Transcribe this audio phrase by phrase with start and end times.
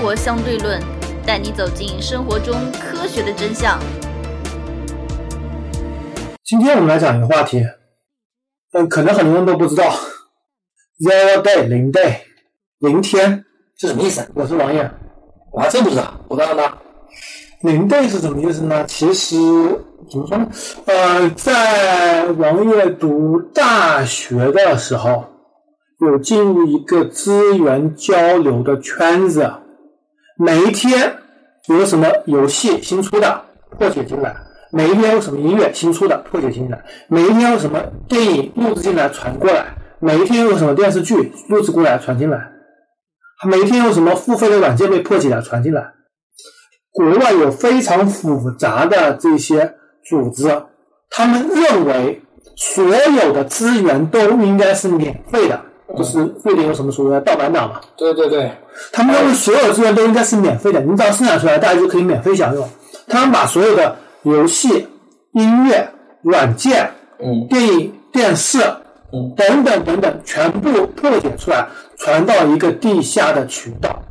[0.00, 0.80] 活相对论》，
[1.26, 3.78] 带你走进生活中科学的真相。
[6.42, 7.62] 今天我们来讲一个话题，
[8.72, 9.94] 嗯，可能很多人都不知道
[11.00, 12.14] ，zero day 零 day
[12.78, 13.44] 零天
[13.78, 14.26] 是什么意思？
[14.34, 14.90] 我是王爷，
[15.52, 16.78] 我还真不知道，我告诉他，
[17.60, 18.84] 零 day 是什么意思呢？
[18.86, 19.36] 其实
[20.10, 20.48] 怎么说呢？
[20.86, 25.26] 呃，在王爷读大学的时候，
[26.00, 29.52] 有进入一个资源交流的圈子，
[30.42, 31.18] 每一天
[31.68, 33.44] 有什么游戏新出的
[33.76, 34.34] 破解进来，
[34.72, 42.52] 每一天有什么音乐新出的破解进来，每一天有什么电影录制进来传过来，每一天有什么电视剧录制过来传进来，
[43.46, 45.92] 每一天有什么付费的软件被破解了传进来。
[46.90, 49.74] 国外有非常复杂的这些
[50.08, 50.62] 组织，
[51.10, 52.22] 他们认为
[52.56, 58.50] 所有的资源都应该是免费的，就是瑞典有什么所谓的盗版党嘛，对对对，
[58.92, 62.68] 他们认为所有资源都应该是免费的，你只要生产出来，大家就可以免费享用。
[63.08, 64.88] 他们把所有的游戏、
[65.32, 68.58] 音乐、软件、嗯电影、电视，
[69.12, 71.66] 嗯等等等等，全部破解出来，
[71.98, 74.02] 传到一个地下的渠道。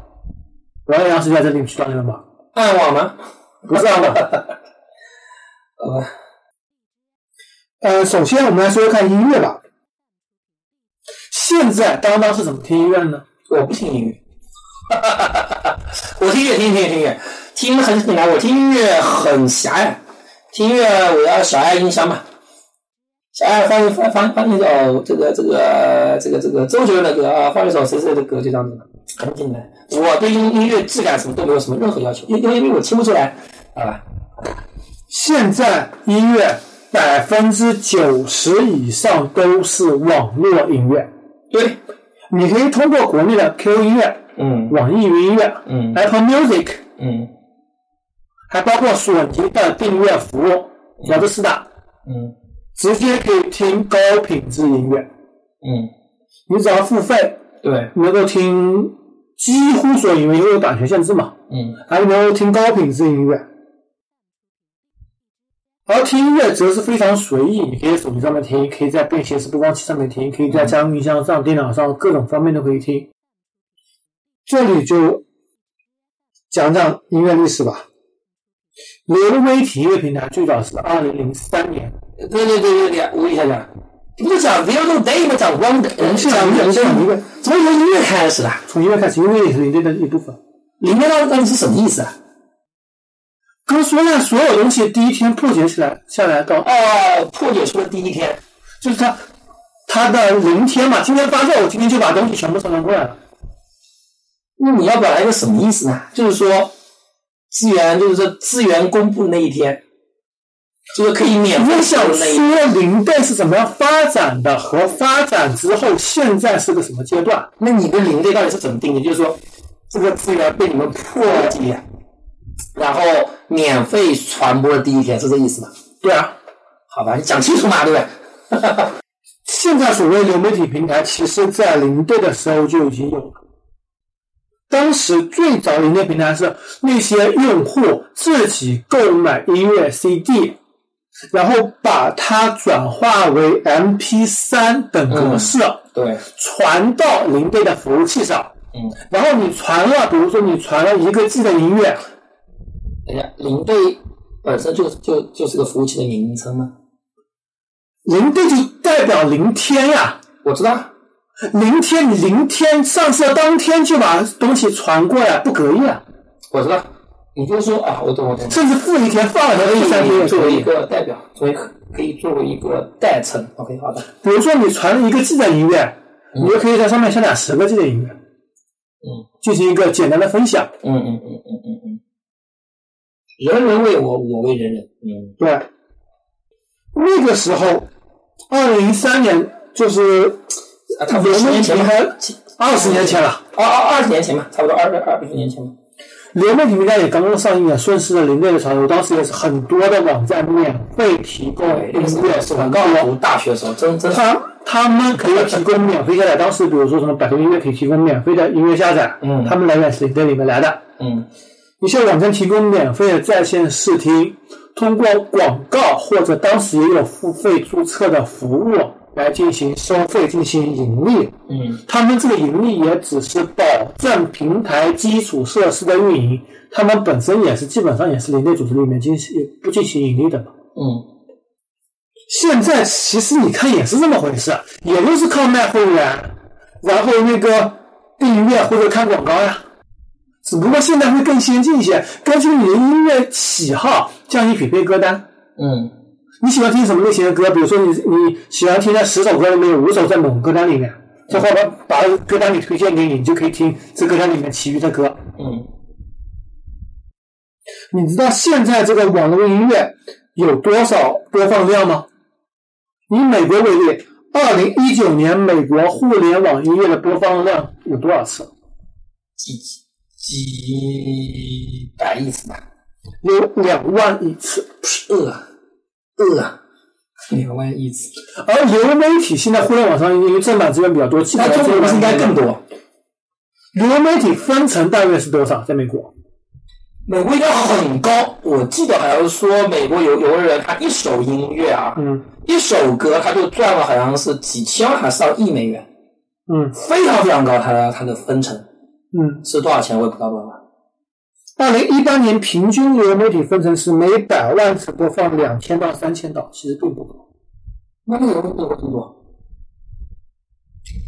[0.88, 2.20] 王阳是在这里渠道里面吗？
[2.56, 3.14] 暗网吗？
[3.68, 3.94] 不是啊，
[5.78, 6.08] 好吧，
[7.82, 9.62] 呃，首先我们来说说看音乐吧。
[11.50, 13.24] 现在当当是怎么听音乐呢？
[13.50, 14.14] 我不听音乐，
[16.22, 17.20] 我听音乐，听音乐，听音乐，
[17.56, 20.00] 听很简单，我听音乐很狭隘，
[20.54, 22.20] 听音乐我要小爱音箱嘛，
[23.34, 28.86] 小爱放放放放一首这个这个这个这个周杰伦的歌啊，放一首谁谁的歌就这样子了，
[29.18, 29.60] 很简单。
[29.90, 33.36] 我对音音乐质感什么都没有什么任何要求，因因为因为我听不出来，
[33.74, 34.04] 好吧？
[35.10, 36.60] 现在音乐
[36.92, 41.10] 百分之九十以上都是网络音乐，
[41.52, 41.78] 对，
[42.32, 44.70] 你可以通过国内的 QQ 音乐、嗯。
[44.72, 45.94] 网易云音乐、嗯。
[45.96, 46.68] Apple Music，
[46.98, 47.28] 嗯。
[48.50, 50.66] 还包括索尼的订阅服务，
[51.06, 51.68] 只要这四大，
[52.08, 52.36] 嗯。
[52.76, 55.00] 直接可以听高品质音乐。
[55.00, 55.90] 嗯，
[56.50, 58.90] 你只要付费，对，能够听
[59.38, 61.76] 几乎所有音乐，因为有版权限制嘛，嗯。
[61.90, 63.38] 还能够听高品质音乐。
[65.92, 73.10] 而听音乐则是非常随意，你可以在手机上面听，可以在便携式播放器上面听，可以在家用音箱上、电脑上各种方面都可以听。
[74.46, 75.24] 这里就
[76.52, 77.86] 讲讲音乐历史吧。
[79.06, 83.68] 流媒体音乐平台最早是二零零三年，对对对对对，我一下讲，
[84.20, 85.34] 你不是讲 No Day 吗？
[85.36, 88.52] 讲 One Day，人是讲音乐，音乐，怎么从音乐开始的？
[88.68, 90.40] 从音乐开始，音乐也是音乐的一部分。
[90.82, 92.16] 里面到到底是什么意思啊？
[93.70, 98.36] 刚说了，所有东西第一天破解起来下来到哦，破解出了第一天，
[98.82, 99.16] 就是他
[99.88, 103.16] 他的零天嘛，今天发售，我今天就把东西全部上传过来了。
[104.58, 106.02] 那你要表达一个什么意思呢？
[106.16, 106.72] 就是说
[107.52, 109.84] 资源，就是说资源公布的那一天，
[110.98, 112.72] 就是可以免费我想享用那一天。
[112.72, 117.48] 说零代是怎么样发展的，和发展之后现在是个什么阶段？
[117.60, 119.02] 那你的零 day 到底是怎么定的？
[119.02, 119.38] 就是说
[119.92, 121.80] 这个资源被你们破解，
[122.80, 123.02] 然后
[123.48, 125.68] 免费传播的第一天，是这意思吗？
[126.02, 126.34] 对啊，
[126.88, 128.60] 好吧，你讲清楚嘛，对不对？
[129.46, 133.34] 现在所谓流媒体平台，其实在零队的时候就已经有了。
[134.70, 140.58] 当时最早零代平台是那些用户自己购买音乐 CD，
[141.32, 145.58] 然后把它转化为 MP 3等格式。
[145.92, 151.98] 对，传到零队的服务器上，嗯，然后你传了，比如说你传了一个 G 的音乐，
[153.10, 153.98] 等一下，零 day
[154.44, 156.74] 本身就就就是个服务器的名称吗？
[158.04, 160.80] 零倍就代表零天呀，我知道，
[161.54, 166.04] 零天你零天上市的当天就把东西传过来，不隔夜啊，
[166.52, 166.84] 我知道，
[167.36, 170.62] 你就说啊，我懂我懂，甚至负一天放了第三天可以作为一。
[170.62, 173.44] 个代表，作为可可以作为一个代称。
[173.56, 175.96] OK，好的，比如说你传了一个 G 的音乐，
[176.36, 180.70] 你就可以在上面下载十个 G 的音乐，嗯进行一个简单的分享。
[180.84, 181.99] 嗯嗯嗯嗯嗯嗯，
[183.40, 184.84] 人人为我，我为人人。
[185.02, 185.60] 嗯对，
[186.96, 187.88] 那个时候，
[188.50, 190.28] 二零零三年就是
[191.00, 191.98] 啊，差不多流媒体十年前嘛，还
[192.58, 193.42] 二十年前了。
[193.56, 195.72] 二二二十年前吧，差不多二二二十年前嘛。
[196.34, 210.82] 流媒体平台也刚刚上映啊，顺势的零类的潮流，当时也是很多的网站免费提供音乐是我刚读大学的时候，真真是他他们可以提供免费下载，当时比如说什么百度音乐可以提供免费的音乐下载，嗯他们来源是零类里面来的。
[211.00, 211.26] 嗯
[211.82, 214.36] 一些网站提供免费的在线试听，
[214.76, 218.74] 通过广告或者当时也有付费注册的服务，
[219.16, 221.30] 来进行收费、进行盈利。
[221.50, 223.64] 嗯他们这个盈利也只是保
[223.98, 230.48] 证平台基础设施的运营，他们本身也是基本上也是零内组织里面进行不进行盈利的嘛。
[230.76, 231.16] 嗯
[232.30, 234.52] 现在其实你看也是这么回事，
[234.84, 236.36] 也就是靠卖会员，
[236.84, 237.72] 然后那个
[238.20, 239.58] 订阅或者看广告呀。
[240.50, 245.30] 只不过现在会更先进一些，根据你的音乐喜好向你匹配歌单。
[245.62, 245.92] 嗯
[246.42, 247.52] 你喜欢听什么类型的歌？
[247.52, 250.92] 比如说你你喜欢听的十首歌里面有五首在某个歌单里面，
[251.30, 255.16] 这会把把歌单里推荐给你，你就可以听这歌单里面其余的歌。
[255.38, 255.68] 嗯
[257.94, 259.94] 你知道现在这个网络音乐
[260.34, 262.06] 有多少播放量吗？
[263.10, 264.04] 以美国为例，
[264.34, 268.50] 二零一九年美国互联网音乐的播放量有多少次？
[269.36, 269.54] 几
[270.22, 272.62] 几百亿次吧，
[273.24, 274.68] 有两万亿次。
[275.10, 275.34] 呃
[276.18, 276.60] 呃，
[277.30, 278.10] 两万亿次，
[278.46, 282.62] 而流媒体现在互联网上因为正版资源比较多，基本那上中国不是应该更多？
[283.74, 285.64] 流媒体分成大约是多少？
[285.64, 286.14] 在美国？
[287.08, 295.88] 美国应该很高，我记得好像是说美国有有个人他一首音乐啊，嗯一首歌他就赚了好像是几千万还是上亿美元，
[296.54, 298.56] 嗯非常非常高，他的他的分成
[299.14, 299.44] 嗯。
[299.44, 300.48] 是多少钱我也不知道多少。
[301.58, 307.16] 二零一八年平均流媒体分成是每百万次播放两千到三千刀，其实并不高。
[308.06, 309.16] 那那个多多多多，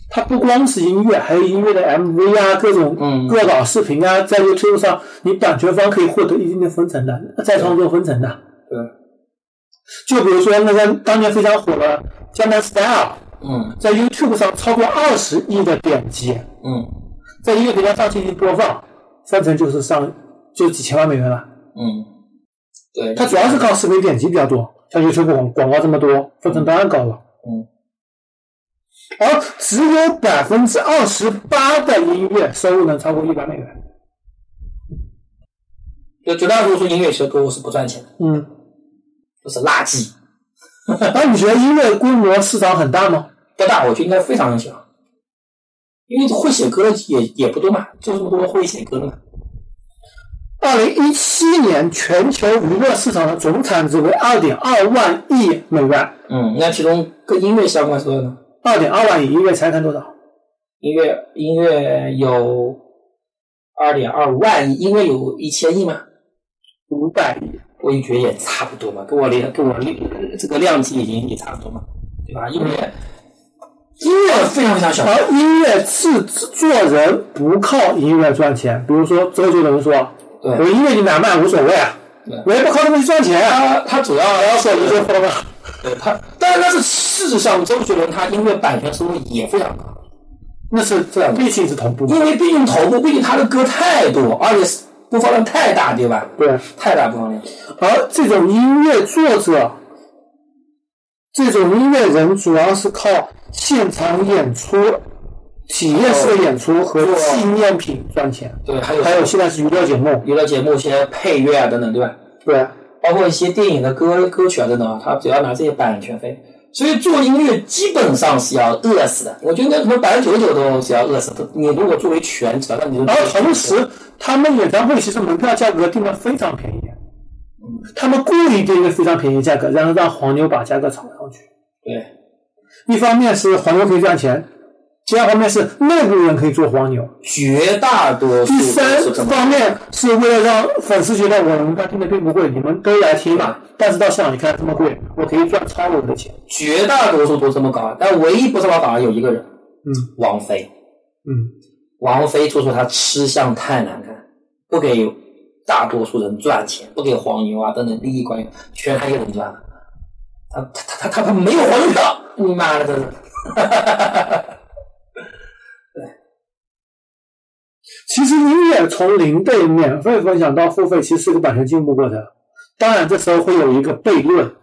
[0.09, 8.27] 它不光是音乐，还有音乐的 MV 啊，各种嗯恶搞视频啊，在 YouTube 上，你版权方可以获得一定的分成的，再创作分成的。
[8.69, 8.77] 对，
[10.09, 11.97] 就比如说那个当年非常火的
[12.33, 12.83] 《江南 Style》，
[13.41, 16.85] 嗯在 YouTube 上超过二十亿的点击，嗯
[17.43, 18.83] 在音乐平台上进行播放，
[19.27, 20.11] 分成就是上
[20.55, 21.43] 就几千万美元了。
[21.75, 22.05] 嗯，
[22.93, 27.21] 对，它主要是靠视频点击比较多，像 YouTube 广广告这么多，分成当然高了。
[27.47, 27.67] 嗯
[29.19, 33.67] 而只有百分之二十八的音乐收入能超过一百美元。
[36.25, 38.45] 就绝大多数音乐其实都是不赚钱的，嗯，
[39.43, 40.13] 都是垃圾。
[40.87, 43.29] 那你觉得音乐规模市场很大吗？
[43.57, 44.80] 不大，我觉得应该非常小，
[46.11, 49.13] 因为会写歌的也也不多嘛，就这么多会写歌的嘛。
[50.59, 58.37] 二零一七年全球娱乐市场的总产值为二点二万亿美元，嗯，那其中跟音乐相关是多少呢？
[58.61, 60.03] 二点二万亿，音乐财产多少？
[60.81, 62.77] 音乐音乐有
[63.75, 66.01] 二点二万亿，音乐有一千亿吗？
[66.89, 67.57] 五百亿。
[67.83, 69.95] 我也觉得也差不多嘛，跟我量跟我量
[70.37, 71.81] 这个量级已经也差不多嘛，
[72.27, 72.47] 对吧？
[72.49, 72.69] 因为
[74.01, 79.93] 音乐非常非常小，而音乐制作人不靠音乐赚钱，比如说周杰伦说
[80.41, 81.93] ：“我音乐你买不买无所谓啊，
[82.45, 83.83] 我也不靠这个去赚钱啊。
[83.85, 85.29] 他他主要”然后说你就疯了。
[85.83, 89.83] 对他，但是但是事实上，周杰伦他音乐版权收入也非常高，
[90.71, 92.05] 那是这样，毕竟是同步。
[92.07, 96.25] 因为毕竟同步，毕竟他的歌太多，而且播放量太大，对吧？
[96.37, 97.41] 对，太大播放量。
[97.79, 99.71] 而这种音乐作者，
[101.33, 103.09] 这种音乐人主要是靠
[103.53, 104.75] 现场演出、
[105.69, 108.53] 体验式的演出和纪念品赚钱。
[108.65, 112.11] 对，还有还有现在是娱乐节目，娱乐节目一些配乐啊等等，对吧？
[112.45, 112.67] 对，
[113.01, 116.37] 包括一些电影的歌歌曲啊等等啊，他只要拿这些版权费，
[116.73, 119.37] 所以做音乐基本上是要饿死的。
[119.41, 121.47] 我觉得可能百分之九十九都是要饿死的。
[121.53, 123.87] 你如果作为全职，那你就然后同时，
[124.19, 126.81] 他们演唱会其实门票价格定的非常便宜，
[127.95, 131.39] 他们故意定一个非常便宜的价格，然后让黄牛把价格炒上去。
[131.83, 132.05] 对
[132.87, 134.47] 一方面是黄牛可以赚钱，
[135.05, 143.57] 第二方面是内部人可以做黄牛，绝大多数第三方面是为了让粉丝觉得我们家听的并不贵，你们都来听嘛。
[143.77, 146.33] 但是到现场你看这么贵，我可以赚超额的钱。
[146.47, 150.69] 绝大多数都这么搞，但唯一不这么搞的有一个人，嗯王菲。
[151.27, 151.49] 嗯，
[151.99, 154.15] 王菲做出她吃相太难看，
[154.69, 155.13] 不给
[155.71, 159.63] 大多数人赚钱，不给黄牛啊等等利益关系，全他一个人赚了。
[160.49, 163.05] 他他他他他没有黄牛票，你妈的，真是！
[165.95, 166.03] 对
[168.05, 172.21] 其实音乐从零对免费分享到付费，其实是个版权进步过程。
[172.77, 174.53] 当然，这时候会有一个悖论，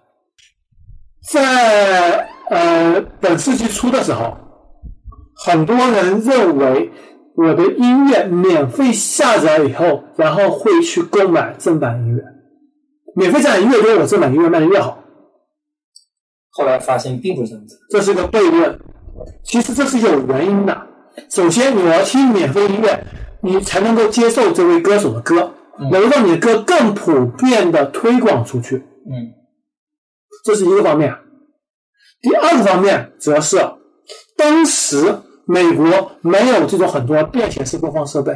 [1.27, 4.37] 在呃本世纪初的时候，
[5.47, 6.93] 很多人认为
[7.39, 12.25] 我的音乐免费下载以后，然后会去购买正版音乐，
[13.15, 15.05] 免费下载音乐多，我正版音乐卖的越好，
[16.51, 17.79] 后来发现并不是这样子。
[17.91, 18.81] 这是个悖论。
[19.45, 20.87] 其实这是有原因的。
[21.31, 23.07] 首先，你要听免费音乐，
[23.43, 29.31] 你才能够接受这位歌手的歌，能够让你的歌更普遍的推广出去，嗯
[30.45, 31.15] 这是一个方面。
[32.21, 33.59] 第二个方面则是
[34.37, 35.87] 当时美国
[36.21, 38.35] 没有这种很多便携式播放设备，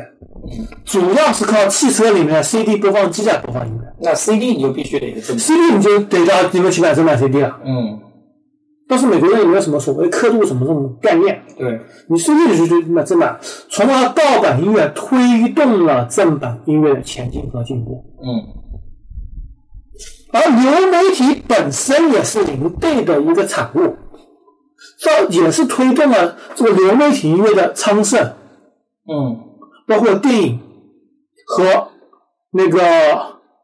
[0.83, 3.83] 主要是靠汽车里面的 CD 播放机来播放音乐。
[4.00, 5.21] 那 CD 你就必须得。
[5.21, 7.61] CD 你就得到你们去买正版 CD 了。
[7.66, 8.00] 嗯，
[8.88, 11.78] 但是美国人也没有什么所谓刻度什么这种概念，对，
[12.09, 13.38] 你 CD 你就去买正版，
[13.69, 18.02] 从而盗版音乐推动了正版音乐的前进和进步。
[18.25, 18.61] 嗯
[20.35, 23.95] 而流媒体本身也是零对的一个产物，
[24.98, 28.32] 这也是推动了这个流媒体音乐的昌盛，
[29.08, 29.40] 嗯
[29.86, 30.60] 包括电影
[31.46, 31.88] 和
[32.52, 32.80] 那个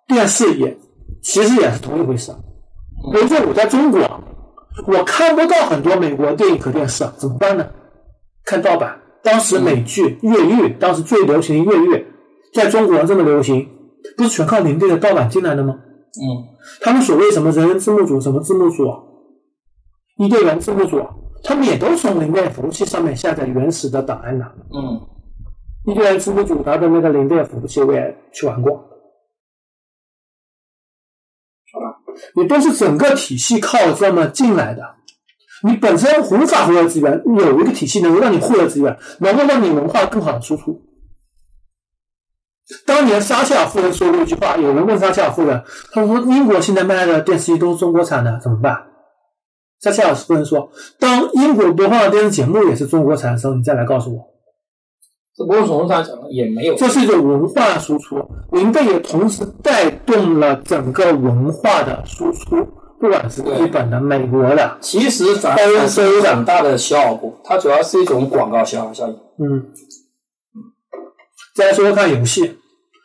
[0.06, 0.76] 电视也
[1.22, 2.32] 其实也是同一回事。
[3.12, 4.00] 比如说我在中国，
[4.86, 7.66] 我看不到很多美国电影和电视，怎么办呢？
[8.44, 9.00] 看盗版。
[9.22, 12.06] 当时美剧、越狱，当时最流行的越狱，
[12.54, 13.68] 在中国这么流行，
[14.16, 15.74] 不是全靠零对的盗版进来的吗？
[15.74, 18.84] 嗯他们所谓什么人人字幕组、什么字幕组、
[20.18, 21.00] 伊甸园字幕组，
[21.44, 24.44] 他们也都是从零电服务器上面下载原始的档案的。
[24.74, 25.00] 嗯
[25.86, 28.76] 伊甸园字幕组它的那个零电服务器我也去玩过，
[31.72, 31.96] 好吧？
[32.34, 34.96] 你都是整个体系靠这么进来的。
[35.62, 40.82] 你本身无法获得资源，有一个体系能够让你获得资源，能够让你文化更好的输出。
[42.84, 48.76] 当年撒切尔夫人说过一句话，有人问撒切尔夫人，他说英国现在卖的电视机都是中国产的，怎么办？
[49.80, 54.24] 撒切尔夫人说，当英国播放的电视节目也是中国产的时候，你再来告诉我。
[55.36, 56.74] 这某种程度上讲也没有。
[56.74, 58.16] 这是一种文化输出，
[58.50, 62.66] 林贝也同时带动了整个文化的输出，
[62.98, 69.14] 不管是日本的、美国的，其实反而是有很大的效果，它主要是一种广告效效应。
[69.38, 69.72] 嗯。
[71.54, 72.56] 再来说说看游戏，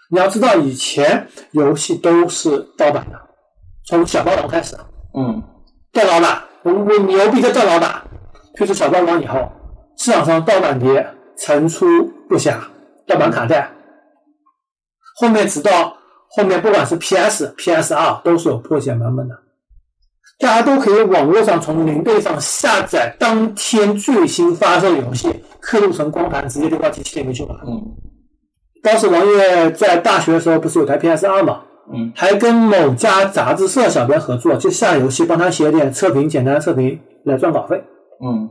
[0.10, 3.20] 你要知道以前游戏都是盗版的，
[3.86, 4.76] 从小霸王开始，
[5.16, 5.42] 嗯
[5.92, 8.02] 断老板，我我牛逼的断老板，
[8.56, 9.52] 推出小霸王以后，
[9.98, 11.06] 市场上盗版碟
[11.36, 11.86] 层出
[12.30, 12.54] 不穷，
[13.08, 13.72] 盗版卡带，
[15.18, 15.98] 后面直到
[16.30, 19.36] 后面不管是 PS、PS2 都是有破解版本的，
[20.40, 27.58] 大家都可以网络上从零队上下载当天最新发售的游戏，刻录成光盘，直接丢到机器里面去玩。
[27.68, 27.82] 嗯
[28.82, 31.62] 当时王爷在大学的时候不是有台 PS2 吗？
[31.92, 37.84] 嗯还跟某家杂志社小编合作，就下游戏帮他写点测评，简单测评来赚稿费。
[38.24, 38.50] 嗯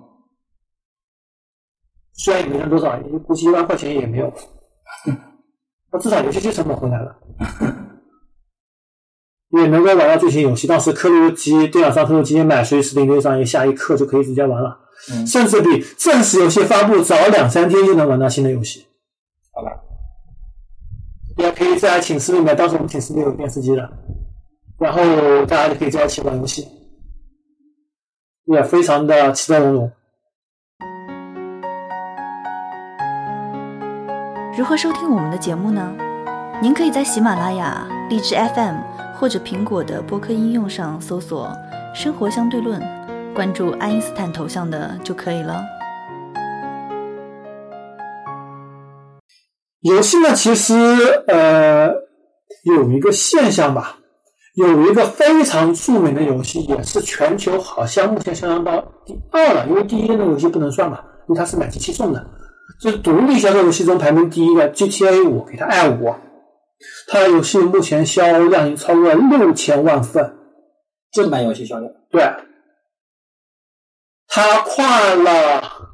[2.15, 4.33] 虽然也没赚多少，估计一万块钱也没有，
[5.91, 7.17] 那至少游戏机成本回来了，
[9.51, 10.67] 也能够玩到最新游戏。
[10.67, 14.79] 当时刻录机电脑上刻录机买，随时零队上一下一刻就可以直接玩了，
[15.11, 18.87] 嗯，甚至比正式游戏发布早两三天就能玩到新的游戏。
[19.55, 19.71] 好吧，
[21.37, 23.91] 也可以在寝室里面，当时我们寝室里有电视机的，
[24.79, 25.01] 然后
[25.47, 26.69] 大家就可以在一起玩游戏，
[28.45, 29.93] 也非常的其乐融融。
[34.57, 35.95] 如何收听我们的节目呢？
[36.61, 38.77] 您可以在喜马拉雅、荔枝 FM
[39.19, 41.51] 或者苹果的播客应用上搜索
[41.95, 42.81] “生活相对论”，
[43.35, 45.61] 关注爱因斯坦头像的就可以了。
[49.83, 50.75] 游戏呢，其实
[51.27, 51.89] 呃
[52.65, 53.99] 有一个现象吧，
[54.55, 62.25] 有一个非常著名的游戏，也是全球好像目前销量到第二了，因为第一的游戏不能算嘛，因为它是买机器送的。
[62.81, 66.15] 就是独立销售游戏中排名第一的 GTA 五，给它爱五，
[67.09, 70.37] 它的游戏目前销量已经超过六千万份。
[71.13, 71.93] 正版游戏销量。
[72.11, 72.23] 对，
[74.27, 75.92] 它跨了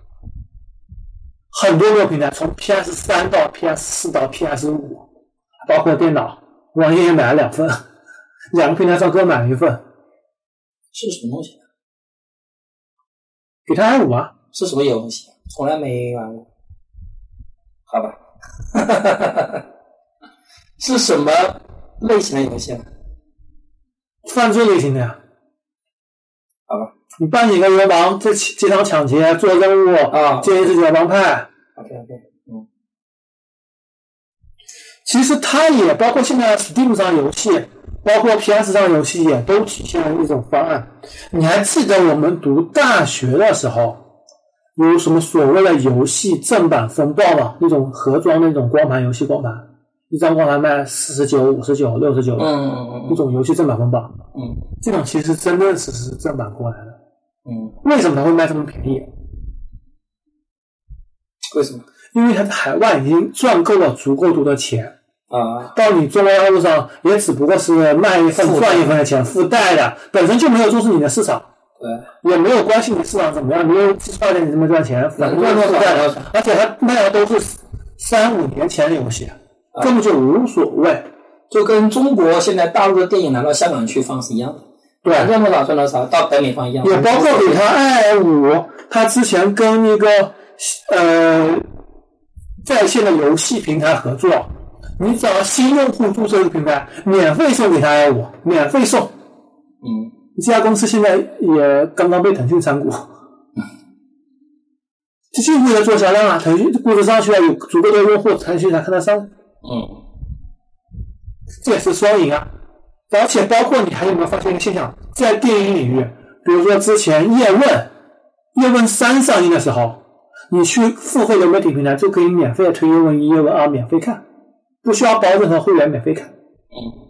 [1.60, 5.08] 很多个平台，从 PS 三到 PS 四到 PS 五，
[5.66, 6.40] 包括电脑，
[6.74, 7.68] 网页也买了两份，
[8.52, 9.68] 两个平台上各买了一份，
[10.92, 11.58] 是什么东西？
[13.66, 15.26] 给他 i 五啊，是什么游戏？
[15.54, 16.46] 从来没玩过。
[17.84, 18.18] 好吧，
[20.78, 21.32] 是什么
[22.02, 22.84] 类型的游戏呢？
[24.32, 25.18] 犯罪类型的呀。
[27.18, 31.48] 你扮演个流氓，在街上抢劫、做任务啊建立自己的帮派。
[31.76, 32.14] ，OK OK，
[32.50, 32.66] 嗯
[35.04, 37.50] 其实它也包括现在 Steam 上游戏，
[38.04, 40.86] 包括 PS 上游戏，也都体现了一种方案。
[41.30, 43.96] 你还记得我们读大学的时候，
[44.76, 47.56] 有什么所谓的游戏正版风暴吗？
[47.60, 49.50] 那种盒装那种光盘游戏光盘，
[50.10, 53.98] 一张光盘卖四十九、五十九、六十九嗯嗯嗯一种游戏正版风暴。
[54.36, 56.87] 嗯这种其实真的是是正版过来的。
[57.48, 59.00] 嗯，为什么它会卖这么便宜？
[61.56, 61.80] 为什么？
[62.14, 64.94] 因为它在海外已经赚够了足够多的钱。
[65.28, 71.42] 啊，到你中国大陆上也只不过是卖一份赚一份的钱，附带的本身就没有重视你的市场。
[71.80, 77.58] 对，也没有关心你市场怎么样，你又赚钱你怎么赚钱，反正都是这样，而且它卖的都是
[77.98, 79.30] 三五年前的游戏，
[79.82, 81.04] 根本就无所谓。
[81.50, 84.62] 就跟中国现在大陆的电影拿到香港去放是一样的，
[85.02, 86.84] 对，赚多少赚多少，到北美方一样。
[86.84, 90.34] 也包括给他 I 五，他之前跟那个
[90.90, 91.58] 呃
[92.66, 94.30] 在线的游戏平台合作，
[95.00, 99.00] 你只要新用户注册一个平台，免费送给他 I 五，免费送。
[99.00, 100.10] 嗯，
[100.44, 102.90] 这家公司现在也刚刚被腾讯参股，
[105.32, 106.40] 这就是为了做销量啊！
[106.42, 109.16] 腾讯估值上去了，有足够的用户，腾讯才看得上。
[109.16, 110.04] 嗯。
[111.64, 112.46] 这也是双赢啊！
[113.10, 116.06] 而且包括你还有没有发现一个现象，在电影领域，
[116.44, 117.60] 比如说之前《叶问》
[118.62, 120.02] 《叶问三》上映的时候，
[120.50, 124.24] 你去付费的媒体平台就可以免费的推《叶问一》《叶问二》免费看，
[124.82, 126.28] 不需要包任何会员免费看。
[126.28, 127.08] 嗯。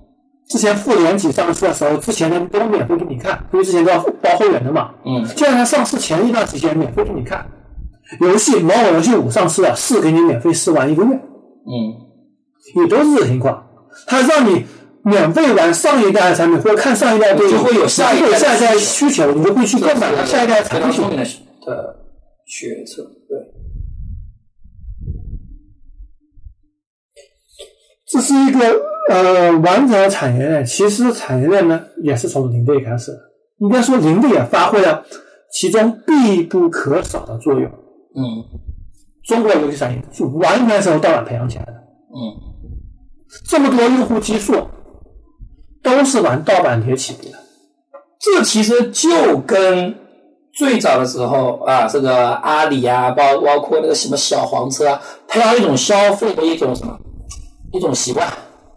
[0.48, 4.92] 之前《复联几》上市的时候，之前的都免费给你看，因为之前都要包会员的嘛。
[5.04, 5.26] 嗯。
[5.26, 7.46] 现在它上市前一段时间免费给你看，
[8.20, 11.14] 游戏《某某游戏五》上市了，是给你免费试玩一个月。
[11.14, 12.06] 嗯。
[12.76, 13.64] 也都是这个情况。
[14.06, 14.64] 它让你
[15.08, 21.96] 免费玩上一代的产品，或者看上一代电影，就会有下一代下一代需求，你就会去购买它下一代产品的的
[22.46, 23.02] 决策。
[23.28, 23.38] 对，
[28.06, 30.64] 这是一个呃完整的产业链。
[30.64, 33.18] 其实产业链呢，也是从零队开始的。
[33.58, 35.04] 应该说，零队也发挥了
[35.52, 37.64] 其中必不可少的作用。
[37.64, 38.44] 嗯，
[39.24, 41.72] 中国游戏产业是完全是由盗版培养起来的。
[41.72, 42.46] 嗯。
[43.46, 44.54] 这么多用户基数，
[45.82, 47.38] 都是玩盗版碟起步的。
[48.20, 49.94] 这其实就跟
[50.52, 56.98] 最早的时候啊，这个阿里啊，包包括那个什么小黄车啊，培养一种消费的一种什么
[57.72, 58.26] 一种习惯。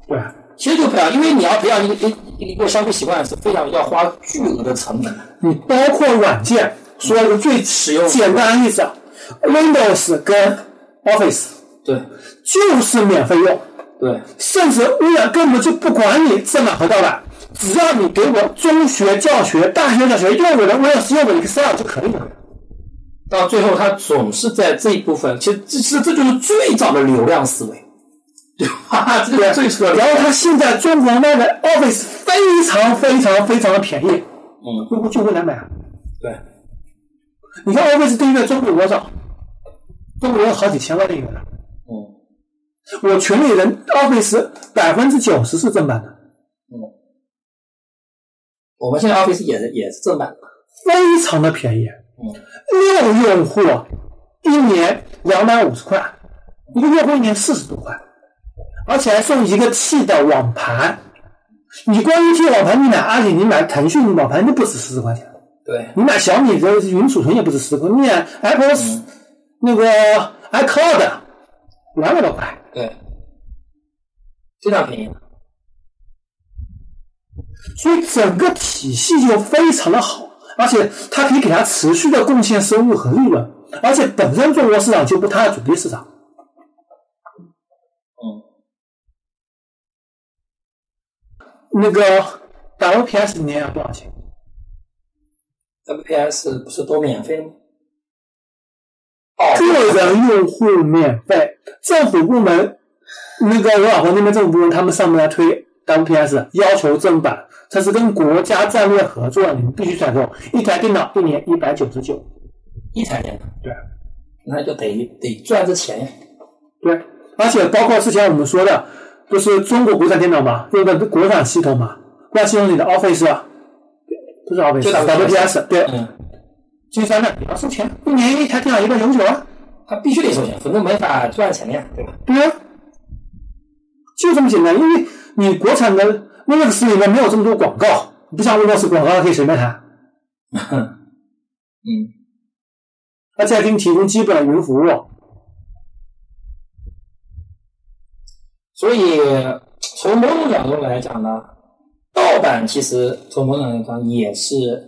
[0.08, 0.20] 对，
[0.56, 5.12] 其实就培养，因为你要培养一个一一个消费习惯是非常要花巨额的成本。
[5.40, 8.88] 你包括软件，说一个最实用简单的例子
[9.42, 10.60] ，Windows 跟
[11.04, 11.46] Office，
[11.84, 12.00] 对，
[12.46, 13.60] 就是免费用。
[14.02, 17.22] 对，甚至微软根本就不管你正版和盗版，
[17.54, 22.28] 只要你给我中学教学、大学教学用我的 Windows 用我的 Excel 就可以了。
[23.30, 27.86] 到最后，他总是在这一部分，其实这其实这就是最早的流量思维，
[28.58, 29.24] 对吧？
[29.24, 29.94] 这个最初的。
[29.94, 35.64] 然后他现在中国卖的 Office 非常非常非常的便宜，嗯，用户就会来买。
[36.20, 36.36] 对，
[37.68, 39.12] 你看 Office 订阅中国多少？
[40.20, 41.42] 中国有好几千万订阅了。
[43.02, 46.08] 我群里人 Office 百分之九十是正版的，
[46.74, 46.78] 嗯，
[48.78, 50.38] 我们现在 Office 也是也是正版的，
[50.86, 51.88] 非常的便宜，
[52.22, 52.34] 嗯，
[53.02, 53.62] 六用户
[54.44, 56.04] 一年两百五十块，
[56.76, 57.98] 一个用户一年四十多块，
[58.88, 61.00] 而且还送一个 T 的网盘，
[61.88, 65.26] 你光一 T 网盘，你买阿里，你买腾讯的网盘就不止四十块钱，
[65.66, 68.76] 对，你买小米的云储存也不止十块，你买 Apple
[69.62, 69.86] 那个
[70.52, 71.12] iCloud
[71.96, 72.58] 两百多块。
[72.74, 72.96] 对，
[74.62, 75.14] 非常便宜，
[77.78, 80.26] 所以整个体系就非常的好，
[80.58, 83.52] 而且它可以给它持续的贡献收入和利润，
[83.84, 86.08] 而且本身中国市场就不它的主力市场。
[88.24, 88.44] 嗯，
[91.82, 92.02] 那个
[92.80, 94.14] WPS 年要多少钱
[95.86, 97.54] ？WPS 不是都免费吗？
[99.58, 101.51] 个人用户免费，
[101.82, 102.78] 政府部门
[103.42, 110.30] 那个我老婆那边政府部门，他们上面来推 WPS，要求正版，这是跟国家战略合作，你们必须采购。
[110.54, 112.24] 一台电脑一年一百九十九，
[112.94, 113.74] 一台电脑，对，
[114.46, 116.00] 那就得得赚这钱。
[116.00, 116.08] 呀，
[116.82, 117.02] 对，
[117.38, 118.86] 而且包括之前我们说的，
[119.30, 121.98] 就是中国国产电脑嘛，用的国产系统嘛，
[122.30, 123.46] 国产系统里的 Office，啊
[124.48, 125.86] 不是 Office，WPS，对。
[126.92, 129.48] 金山的也要收钱，一年一台电脑一百九十九啊，
[129.92, 132.14] 他必须得收钱，否则没法赚钱的呀，对吧？
[132.26, 132.56] 对啊，
[134.18, 139.84] 就这么简单，因为你国产的 Windows 里面没有这么多广告，不像 Windows 广告可以随便弹。
[141.84, 142.08] 嗯，
[143.38, 144.86] 而且给你提供基本的云服务。
[148.74, 149.20] 所以
[149.98, 151.44] 从某种角度来讲呢，
[152.14, 154.88] 盗版其实从某种角度上也是。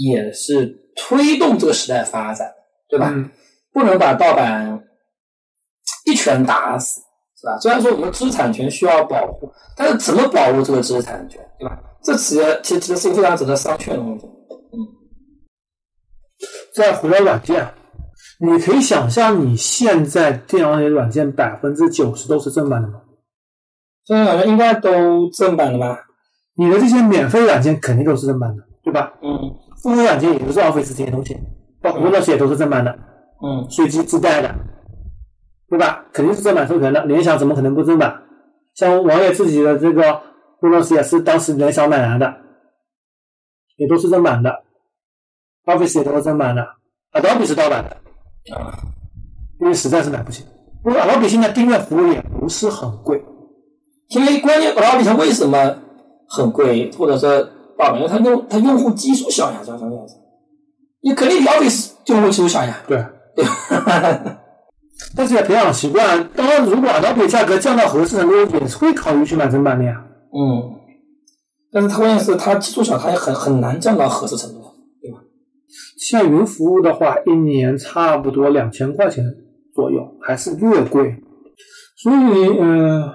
[0.00, 2.52] 也是推动这个时代发展，
[2.88, 3.12] 对吧？
[3.72, 4.82] 不能把盗版
[6.06, 7.00] 一拳打死，
[7.36, 7.58] 是吧？
[7.60, 11.78] 虽然说我们知识产权需要保护，但是怎么保护这个知识产权，对吧？
[12.02, 14.26] 这其实其实是一个非常值得商榷的问题。
[14.26, 14.76] 嗯。
[16.74, 17.74] 再回到软件，
[18.40, 23.00] 你可以想象你现在电脑里软件百分之九十都是正版的吗？
[24.04, 25.98] 现在软件应该都正版的吧？
[26.56, 28.62] 你的这些免费软件肯定都是正版的。
[28.82, 29.12] 对吧？
[29.22, 31.38] 嗯付费软件也就是 Office 这些东西，
[31.80, 32.98] 包括 Windows 也都是正版的，
[33.42, 34.54] 嗯随机自带的，
[35.68, 36.06] 对吧？
[36.12, 37.04] 肯定是正版授权的。
[37.04, 38.22] 联想怎么可能不正版？
[38.74, 40.02] 像王爷自己的这个
[40.60, 42.34] Windows 也是当时联想买来的，
[43.76, 44.62] 也都是正版的
[45.64, 46.66] ，Office 也都是正版的
[47.12, 48.78] ，Adobe 是盗版的，啊，
[49.60, 50.44] 因为实在是买不起。
[50.82, 53.24] 不过 Adobe 现在订阅服务也不是很贵，
[54.08, 55.76] 因为关键 Adobe 它为什么
[56.28, 57.42] 很贵，或者说
[57.76, 57.96] 盗版？
[57.96, 60.14] 因为它用它用户基数小呀，这样这样子，
[61.02, 63.04] 你肯定比 Office 用户基数小呀，对。
[65.16, 66.28] 但是也培养习惯。
[66.34, 70.04] 当然，如果 Adobe 价格降到合适程度，也是会考虑去买正版的呀。
[70.32, 70.74] 嗯，
[71.72, 74.60] 但是它关键是它基数小，它也很很难降到合适程度，
[75.00, 75.18] 对吧？
[75.98, 79.24] 像云服务的话，一年差不多两千块钱
[79.74, 81.16] 左右，还是略贵。
[81.96, 83.14] 所以，呃，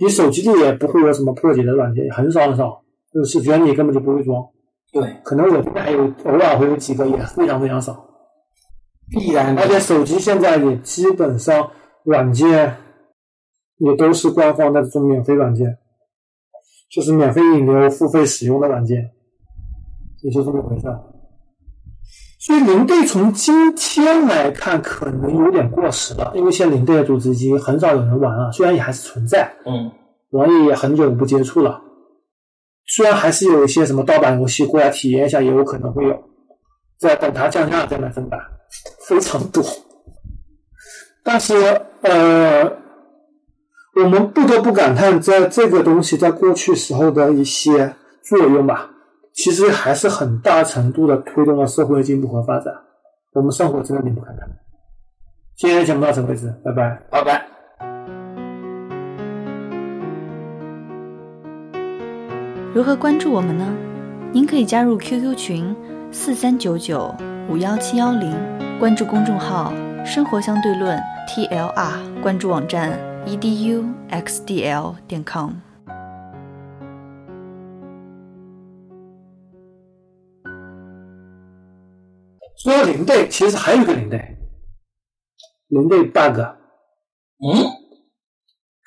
[0.00, 2.82] 你手机里也不会有什么破解的软件，很少很少。
[3.12, 4.42] 就是觉得你根本就不会装，
[4.90, 8.08] 对，可能我这边还有偶尔会有几个，也非常非常少。
[9.12, 11.70] 必然的而且手机现在也基本上
[12.04, 12.76] 软件
[13.78, 15.78] 也都是官方的这种免费软件，
[16.90, 19.10] 就是免费引流、付费使用的软件，
[20.22, 20.86] 也就这么回事。
[22.38, 29.90] 所以零 day 从今天来看可能有点过时了，因为现在零 day 的组织已经很少有人玩了，虽然也还是存在，嗯
[30.30, 31.80] 王爷也很久不接触了。
[32.86, 36.20] 虽然还是有一些什么盗版游戏过来体验一下，也有可能会有，
[36.98, 38.40] 再等它降价再买正版，
[39.06, 39.62] 非常多。
[41.22, 41.54] 但是
[42.02, 42.64] 呃，
[43.94, 48.90] 我们不得不感叹，在这个东西在过去时候的一些作用吧，
[49.32, 52.74] 其实还是很大程度的推动了社会进步和发展。
[53.34, 54.46] 我们生活真的离不开它。
[55.56, 57.02] 今天的节目到此为止，拜拜。
[57.10, 57.46] 拜拜。
[62.74, 63.72] 如何关注我们呢？
[64.32, 65.76] 您可以加入 QQ 群
[66.10, 67.14] 四三九九
[67.50, 68.34] 五幺七幺零，
[68.82, 69.72] 关注公众号
[70.04, 75.52] “生活相对论 ”TLR，关注网站 eduxdl 点 com。
[82.56, 84.34] 说到零 day，其实还有一个零 day，
[85.68, 86.40] 零 day bug。
[87.38, 87.54] 嗯，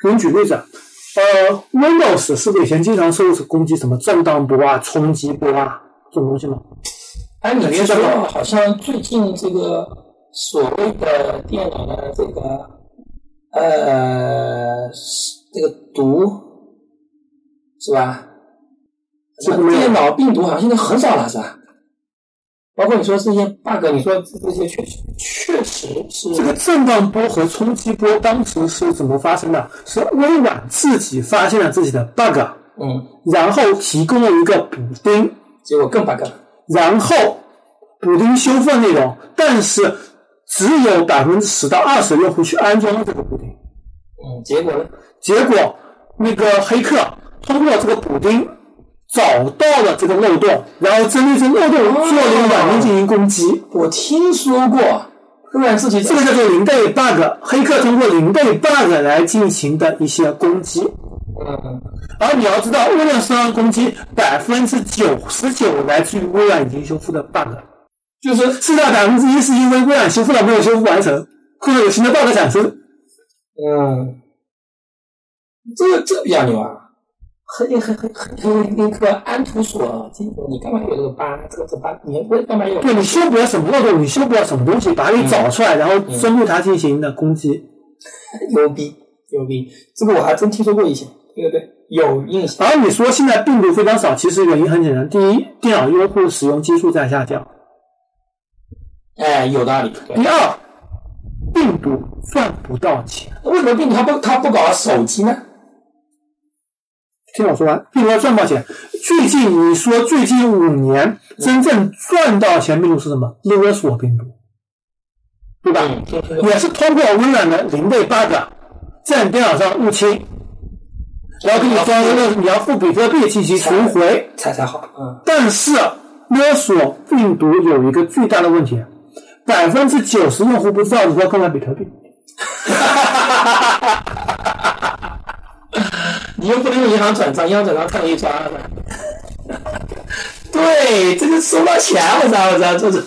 [0.03, 5.81] 给你举例子，呃，Windows 是不是以前经常受攻击什么震荡波啊、冲击波啊
[6.11, 6.59] 这种东西吗？
[7.45, 7.95] 按理说，
[8.27, 9.87] 好像最近这个
[10.31, 12.41] 所谓的电脑的这个
[13.51, 14.89] 呃
[15.53, 16.27] 这个毒
[17.79, 18.25] 是吧？
[19.37, 21.55] 几乎没有电脑病毒好像现在很少了，是吧？
[22.75, 29.69] 包括你说这些 bug，你说这些确实确实是这个震荡波和冲击波当时是怎么发生的？
[29.85, 32.39] 是微软自己发现了自己的 bug，
[32.81, 35.31] 嗯，然后提供了一个补丁，
[35.63, 36.41] 结果更 bug 了。
[36.67, 37.15] 然后
[37.99, 39.95] 补丁修复内容，但是
[40.47, 43.47] 只有百分之十到二十用户去安装了这个补丁。
[43.47, 44.85] 嗯，结果呢？
[45.21, 45.75] 结果
[46.19, 46.97] 那个黑客
[47.41, 48.47] 通过这个补丁
[49.13, 53.63] 找到了这个漏洞，然后针对这个漏洞做了一个软件进行攻击。
[53.71, 54.79] 我听说过，
[55.53, 60.91] 微软自己这个叫做零倍 bug，黑客通过零倍 bug 来进行的一些攻击。
[61.37, 61.81] 嗯
[62.19, 67.49] 而你要知道，微软身上攻击百分之九十九来自于微软已经修复的 bug，
[68.21, 71.27] 就是剩下百分之一是因为微软修复了没有修复完成，
[71.59, 72.63] 或者有新的 bug 产生。
[73.57, 74.21] 嗯，
[75.75, 76.71] 这个这个比较牛啊！
[77.57, 78.09] 黑黑黑黑
[78.41, 81.37] 黑黑客安图索，这个你干嘛有这个疤？
[81.49, 82.81] 这个这疤，你为干嘛有？
[82.81, 87.69] 对你修补了什么漏洞，你修补了什么东西，把它给找出来，然后针对它进行的攻击。
[88.53, 88.95] 牛逼
[89.31, 89.69] 牛逼！
[89.95, 92.65] 这个我还真听说过以前，对对对，有印象。
[92.65, 97.41] 而你说现在病毒非常少，其实原因很简单：第一，电脑用户使用基数在下降；
[99.17, 99.93] 哎，有道理。
[100.15, 100.57] 第二，
[101.53, 103.33] 病毒赚不到钱。
[103.43, 105.43] 为什么病毒它不它不搞手机呢？
[107.35, 108.63] 听我说完，病毒要赚到钱。
[109.05, 113.35] 最近你说最近五年真正赚到钱病毒是什么？
[113.43, 114.23] 勒索病毒，
[115.61, 115.81] 对吧？
[116.29, 116.47] 嗯。
[116.47, 118.33] 也是通过微软的零倍 bug
[119.05, 120.25] 在你电脑上入侵，
[121.43, 124.29] 然后给你装你要付比特币进行赎回。
[124.37, 125.73] 才才好，嗯，但是
[126.29, 128.83] 勒索病毒有一个最大的问题，
[129.45, 131.87] 百分之九十用户不知道如何购买比特币。
[136.37, 138.59] 你又不能用银行转账，银行转账太容易抓了吧？
[140.51, 143.03] 对，这个收到钱，我操，我操，这是。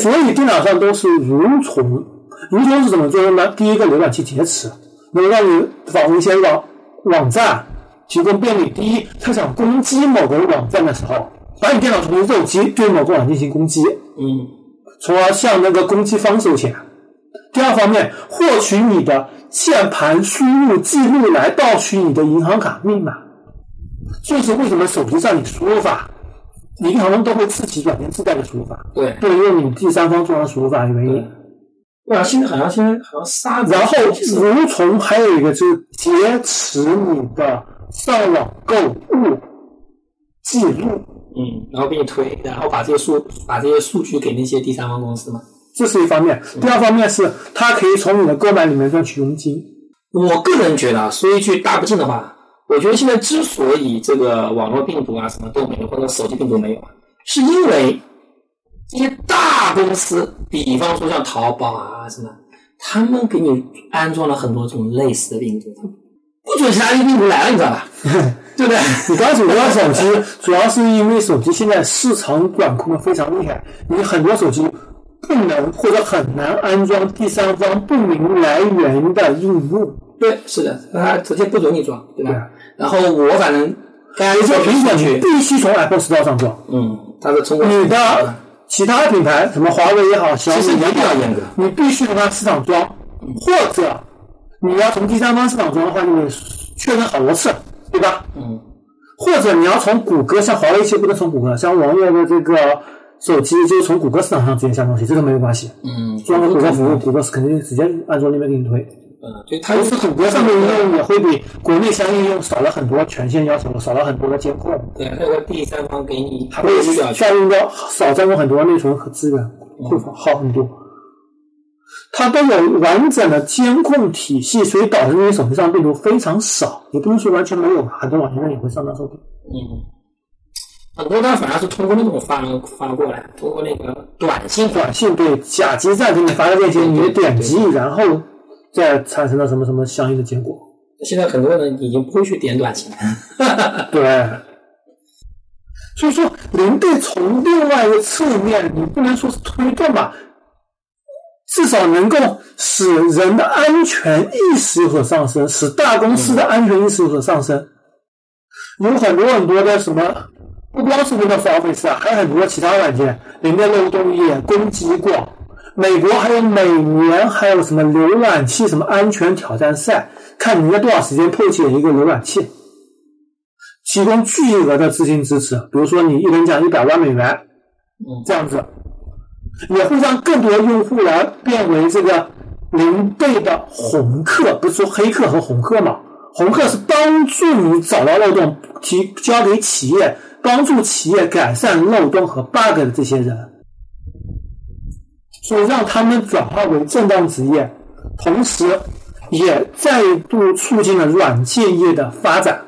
[0.00, 2.04] 所以电脑上都是蠕虫，
[2.50, 3.48] 蠕虫是怎么作用呢？
[3.48, 4.70] 第一个，浏览器劫持，
[5.12, 6.64] 能让你访问一些网
[7.04, 7.64] 网站，
[8.08, 8.70] 提供便利。
[8.70, 11.28] 第一，他想攻击某个网站的时候，
[11.60, 14.46] 把你电脑成为肉鸡，对某个网进行攻击，嗯
[15.00, 16.74] 从而向那个攻击方收钱。
[17.52, 23.12] 第二方面，获取你的键盘输入记录来盗取你的银行卡密码。
[24.24, 26.10] 这是为什么手机上你输入法，
[26.78, 31.24] 银行都会自己软件自带的输入法，对，不能用你第三方做的输入法的原因。
[32.08, 36.10] 对啊，现在好像现在好像杀然后蠕虫还有一个就是劫
[36.42, 39.38] 持你的上网购物
[40.44, 40.88] 记录，
[41.36, 45.40] 嗯，然后给你推，然后把这些数把这些数据给那些第三方公司嘛。
[45.76, 46.42] 这是一方面。
[46.60, 49.62] 第二方面是它可以从你的购买里面赚取佣金。
[50.12, 52.34] 我个人觉得啊，说一句大不敬的话，
[52.68, 56.80] 我觉得现在之所以这个网络病毒啊什么都没有，或者手机病毒没有，
[57.26, 58.00] 是因为
[58.90, 62.30] 这些大公司，比方说像淘宝啊什么，
[62.78, 65.82] 他们给你安装了很多这种类似的病毒，他
[66.44, 67.86] 不准其他的病毒来了，你知道吧？
[68.56, 68.78] 对不对？
[69.10, 74.66] 你刚才说手机，主要是因为手机现在市场管控的非常厉害，你很多手机
[75.20, 79.94] 不能或者很难安装第三方不明来源的应用。
[80.18, 82.32] 对，是的，他直接不准你装，对吧？
[82.32, 82.40] 对
[82.78, 83.76] 然后我反正
[84.16, 86.58] 刚才比如说苹果，你去，必须从 Apple Store 上装。
[86.68, 88.34] 嗯，它是从你的
[88.68, 92.80] 其他品牌，什么华为也好，小其实米也定要严格，你必须从它市场装，
[93.40, 94.04] 或者
[94.60, 96.28] 你要从第三方市场装的话，你得
[96.76, 97.50] 确认好多次，
[97.90, 98.24] 对吧？
[98.36, 98.60] 嗯
[99.20, 102.56] 或者你要从谷歌，像华为其实不能从谷歌，像王爷的这个
[103.20, 105.68] 手机就是从谷歌市场上直接下东西，这个没有关系。
[105.82, 108.86] 嗯，装个谷歌服务，谷歌是肯定直接安装那边给你推。
[109.20, 119.44] 嗯，对，它就是很多上面应用也会比国内相应用少了很多权限要求，少了很多的监控，对，它有个第三方给你它会去，占用到少占用很多内存和资源，
[119.90, 120.68] 会好很多。
[122.12, 129.18] 它都有完整的监控体系，所以导致你手机上病毒非常少，也不能说完全没有，很多网站上也会上当受骗。
[129.50, 129.82] 嗯，
[130.96, 132.42] 很多它反而是通过那种发
[132.78, 138.02] 发过来，通过那个短信短信对假基站给你发个链接，你点击，然后
[138.78, 140.56] 再产生了什么什么相应的结果。
[141.04, 143.88] 现在很多人已经不会去点短信了。
[143.90, 144.30] 对，
[145.96, 150.14] 所以说零队从另外一个侧面，你不能说是推动吧，
[151.48, 152.16] 至少能够
[152.56, 157.68] 使人的安全意识有所上升，使大公司的安全意识有所上升。
[158.78, 160.02] 有很多很多的什么，
[160.72, 165.32] 不光是 Windows Office 啊，还有很多其他软件里面漏洞也攻击过。
[165.80, 172.50] 美国还有每年还有什么浏览器什么安全挑战赛，看你在多少时间破解一个浏览器。
[173.84, 177.30] 提供巨额的资金支持，比如说你一人奖一百万美元，
[178.00, 178.64] 嗯这样子，
[179.70, 182.28] 也会让更多用户来变为这个
[182.72, 186.00] 零倍的红客，不是说黑客和红客嘛？
[186.34, 193.36] 红客是帮助你找到漏洞，提交给企业，帮助企业改善漏洞和 bug 的这些人，
[195.48, 197.74] 所以让他们转化为正当职业，
[198.22, 198.78] 同时
[199.30, 202.67] 也再度促进了软件业的发展。